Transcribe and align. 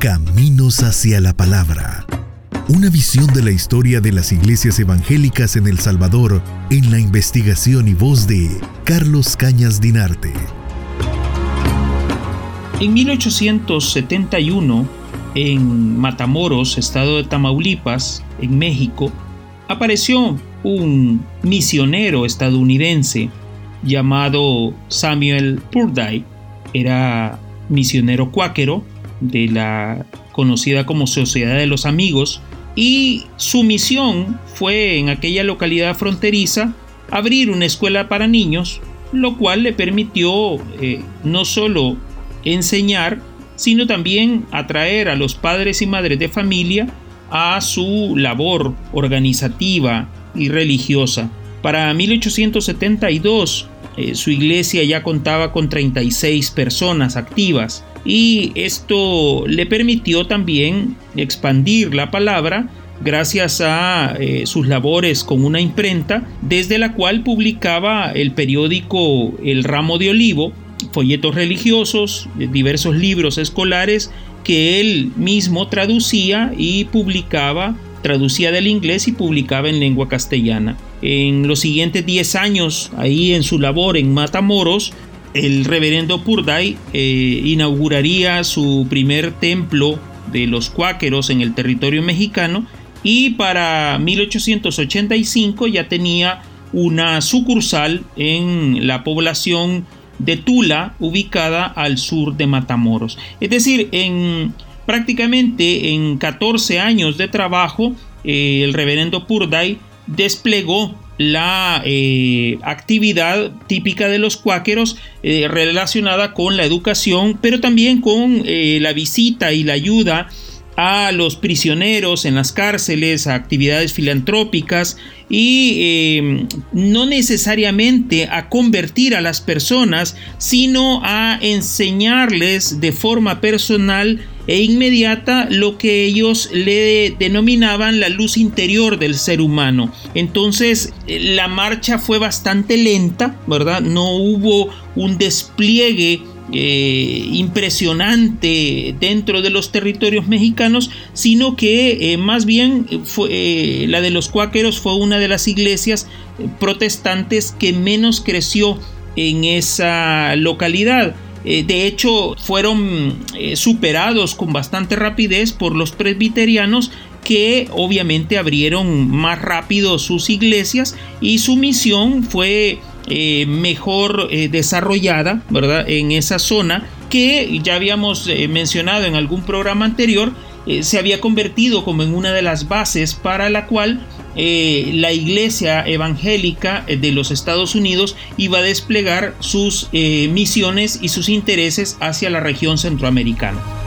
Caminos 0.00 0.82
hacia 0.82 1.20
la 1.20 1.34
Palabra. 1.34 2.06
Una 2.70 2.88
visión 2.88 3.26
de 3.34 3.42
la 3.42 3.50
historia 3.50 4.00
de 4.00 4.12
las 4.12 4.32
iglesias 4.32 4.78
evangélicas 4.78 5.56
en 5.56 5.66
El 5.66 5.78
Salvador 5.78 6.40
en 6.70 6.90
la 6.90 6.98
investigación 6.98 7.86
y 7.86 7.92
voz 7.92 8.26
de 8.26 8.48
Carlos 8.84 9.36
Cañas 9.36 9.78
Dinarte. 9.78 10.32
En 12.80 12.94
1871, 12.94 14.88
en 15.34 15.98
Matamoros, 15.98 16.78
estado 16.78 17.18
de 17.18 17.24
Tamaulipas, 17.24 18.24
en 18.40 18.56
México, 18.56 19.12
apareció 19.68 20.38
un 20.62 21.22
misionero 21.42 22.24
estadounidense 22.24 23.28
llamado 23.82 24.72
Samuel 24.88 25.60
Purday. 25.70 26.24
Era 26.72 27.38
misionero 27.68 28.32
cuáquero 28.32 28.82
de 29.20 29.48
la 29.48 30.04
conocida 30.32 30.86
como 30.86 31.06
Sociedad 31.06 31.56
de 31.56 31.66
los 31.66 31.86
Amigos 31.86 32.40
y 32.76 33.24
su 33.36 33.62
misión 33.62 34.38
fue 34.54 34.98
en 34.98 35.08
aquella 35.08 35.44
localidad 35.44 35.96
fronteriza 35.96 36.74
abrir 37.10 37.50
una 37.50 37.66
escuela 37.66 38.08
para 38.08 38.26
niños, 38.26 38.80
lo 39.12 39.36
cual 39.36 39.62
le 39.62 39.72
permitió 39.72 40.56
eh, 40.80 41.02
no 41.24 41.44
solo 41.44 41.96
enseñar, 42.44 43.20
sino 43.56 43.86
también 43.86 44.46
atraer 44.52 45.08
a 45.08 45.16
los 45.16 45.34
padres 45.34 45.82
y 45.82 45.86
madres 45.86 46.18
de 46.18 46.28
familia 46.28 46.86
a 47.30 47.60
su 47.60 48.14
labor 48.16 48.74
organizativa 48.92 50.08
y 50.34 50.48
religiosa. 50.48 51.30
Para 51.62 51.92
1872 51.92 53.68
eh, 53.96 54.14
su 54.14 54.30
iglesia 54.30 54.84
ya 54.84 55.02
contaba 55.02 55.52
con 55.52 55.68
36 55.68 56.52
personas 56.52 57.16
activas 57.16 57.84
y 58.04 58.52
esto 58.54 59.44
le 59.46 59.66
permitió 59.66 60.26
también 60.26 60.96
expandir 61.16 61.94
la 61.94 62.10
palabra 62.10 62.68
gracias 63.02 63.60
a 63.60 64.14
eh, 64.18 64.46
sus 64.46 64.66
labores 64.66 65.24
con 65.24 65.44
una 65.44 65.60
imprenta 65.60 66.26
desde 66.42 66.78
la 66.78 66.92
cual 66.92 67.22
publicaba 67.22 68.12
el 68.12 68.32
periódico 68.32 69.34
El 69.42 69.64
Ramo 69.64 69.98
de 69.98 70.10
Olivo, 70.10 70.52
folletos 70.92 71.34
religiosos, 71.34 72.28
diversos 72.36 72.96
libros 72.96 73.38
escolares 73.38 74.10
que 74.44 74.80
él 74.80 75.12
mismo 75.16 75.68
traducía 75.68 76.52
y 76.56 76.84
publicaba, 76.84 77.76
traducía 78.02 78.50
del 78.50 78.66
inglés 78.66 79.08
y 79.08 79.12
publicaba 79.12 79.68
en 79.68 79.80
lengua 79.80 80.08
castellana. 80.08 80.76
En 81.02 81.46
los 81.46 81.60
siguientes 81.60 82.04
10 82.04 82.34
años, 82.36 82.90
ahí 82.96 83.32
en 83.32 83.42
su 83.42 83.58
labor 83.58 83.96
en 83.96 84.12
Matamoros, 84.12 84.92
el 85.34 85.64
reverendo 85.64 86.22
Purday 86.22 86.76
eh, 86.92 87.42
inauguraría 87.44 88.42
su 88.44 88.86
primer 88.88 89.32
templo 89.32 89.98
de 90.32 90.46
los 90.46 90.70
cuáqueros 90.70 91.30
en 91.30 91.40
el 91.40 91.54
territorio 91.54 92.02
mexicano 92.02 92.66
y 93.02 93.30
para 93.30 93.98
1885 93.98 95.66
ya 95.66 95.88
tenía 95.88 96.42
una 96.72 97.20
sucursal 97.20 98.04
en 98.16 98.86
la 98.86 99.02
población 99.02 99.86
de 100.18 100.36
Tula 100.36 100.94
ubicada 101.00 101.64
al 101.64 101.98
sur 101.98 102.36
de 102.36 102.46
Matamoros. 102.46 103.18
Es 103.40 103.50
decir, 103.50 103.88
en 103.92 104.54
prácticamente 104.86 105.94
en 105.94 106.18
14 106.18 106.80
años 106.80 107.16
de 107.16 107.28
trabajo 107.28 107.94
eh, 108.24 108.62
el 108.64 108.74
reverendo 108.74 109.26
Purday 109.26 109.78
desplegó 110.06 110.94
la 111.20 111.82
eh, 111.84 112.58
actividad 112.62 113.52
típica 113.66 114.08
de 114.08 114.18
los 114.18 114.38
cuáqueros 114.38 114.96
eh, 115.22 115.48
relacionada 115.48 116.32
con 116.32 116.56
la 116.56 116.64
educación, 116.64 117.38
pero 117.42 117.60
también 117.60 118.00
con 118.00 118.42
eh, 118.46 118.78
la 118.80 118.94
visita 118.94 119.52
y 119.52 119.62
la 119.62 119.74
ayuda 119.74 120.30
a 120.82 121.12
los 121.12 121.36
prisioneros 121.36 122.24
en 122.24 122.34
las 122.34 122.52
cárceles, 122.52 123.26
a 123.26 123.34
actividades 123.34 123.92
filantrópicas 123.92 124.96
y 125.28 126.46
no 126.72 127.04
necesariamente 127.04 128.28
a 128.30 128.48
convertir 128.48 129.14
a 129.14 129.20
las 129.20 129.42
personas, 129.42 130.16
sino 130.38 131.02
a 131.04 131.38
enseñarles 131.42 132.80
de 132.80 132.92
forma 132.92 133.42
personal 133.42 134.20
e 134.46 134.62
inmediata 134.62 135.46
lo 135.50 135.76
que 135.76 136.06
ellos 136.06 136.48
le 136.50 137.14
denominaban 137.18 138.00
la 138.00 138.08
luz 138.08 138.38
interior 138.38 138.98
del 138.98 139.16
ser 139.16 139.42
humano. 139.42 139.92
Entonces 140.14 140.94
la 141.06 141.46
marcha 141.46 141.98
fue 141.98 142.18
bastante 142.18 142.78
lenta, 142.78 143.38
¿verdad? 143.46 143.82
No 143.82 144.16
hubo 144.16 144.70
un 144.96 145.18
despliegue 145.18 146.22
eh, 146.52 147.28
impresionante 147.32 148.94
dentro 148.98 149.40
de 149.40 149.50
los 149.50 149.70
territorios 149.70 150.26
mexicanos, 150.26 150.90
sino 151.12 151.54
que 151.54 152.12
eh, 152.12 152.16
más 152.16 152.44
bien 152.44 152.86
fue, 153.04 153.28
eh, 153.30 153.86
la 153.86 154.00
de 154.00 154.10
los 154.10 154.28
cuáqueros 154.28 154.80
fue 154.80 154.96
una 154.96 155.18
de 155.18 155.28
las 155.28 155.46
iglesias 155.46 156.08
protestantes 156.58 157.54
que 157.56 157.72
menos 157.72 158.20
creció 158.20 158.78
en 159.14 159.44
esa 159.44 160.34
localidad. 160.36 161.14
De 161.44 161.86
hecho, 161.86 162.36
fueron 162.36 163.14
superados 163.54 164.34
con 164.34 164.52
bastante 164.52 164.94
rapidez 164.94 165.52
por 165.52 165.74
los 165.74 165.90
presbiterianos 165.92 166.90
que 167.24 167.68
obviamente 167.72 168.38
abrieron 168.38 169.10
más 169.10 169.40
rápido 169.40 169.98
sus 169.98 170.30
iglesias 170.30 170.96
y 171.20 171.38
su 171.38 171.56
misión 171.56 172.24
fue 172.24 172.78
eh, 173.08 173.46
mejor 173.46 174.28
desarrollada, 174.28 175.42
¿verdad? 175.50 175.88
En 175.88 176.12
esa 176.12 176.38
zona 176.38 176.86
que 177.08 177.60
ya 177.62 177.74
habíamos 177.74 178.28
mencionado 178.48 179.04
en 179.04 179.16
algún 179.16 179.42
programa 179.42 179.84
anterior, 179.84 180.32
se 180.82 180.98
había 180.98 181.20
convertido 181.20 181.84
como 181.84 182.02
en 182.02 182.14
una 182.14 182.32
de 182.32 182.42
las 182.42 182.68
bases 182.68 183.14
para 183.14 183.50
la 183.50 183.66
cual 183.66 184.00
eh, 184.36 184.92
la 184.94 185.12
iglesia 185.12 185.84
evangélica 185.86 186.84
de 186.86 187.12
los 187.12 187.30
Estados 187.30 187.74
Unidos 187.74 188.16
iba 188.36 188.58
a 188.58 188.62
desplegar 188.62 189.34
sus 189.40 189.88
eh, 189.92 190.28
misiones 190.32 191.00
y 191.02 191.08
sus 191.08 191.28
intereses 191.28 191.96
hacia 192.00 192.30
la 192.30 192.40
región 192.40 192.78
centroamericana. 192.78 193.79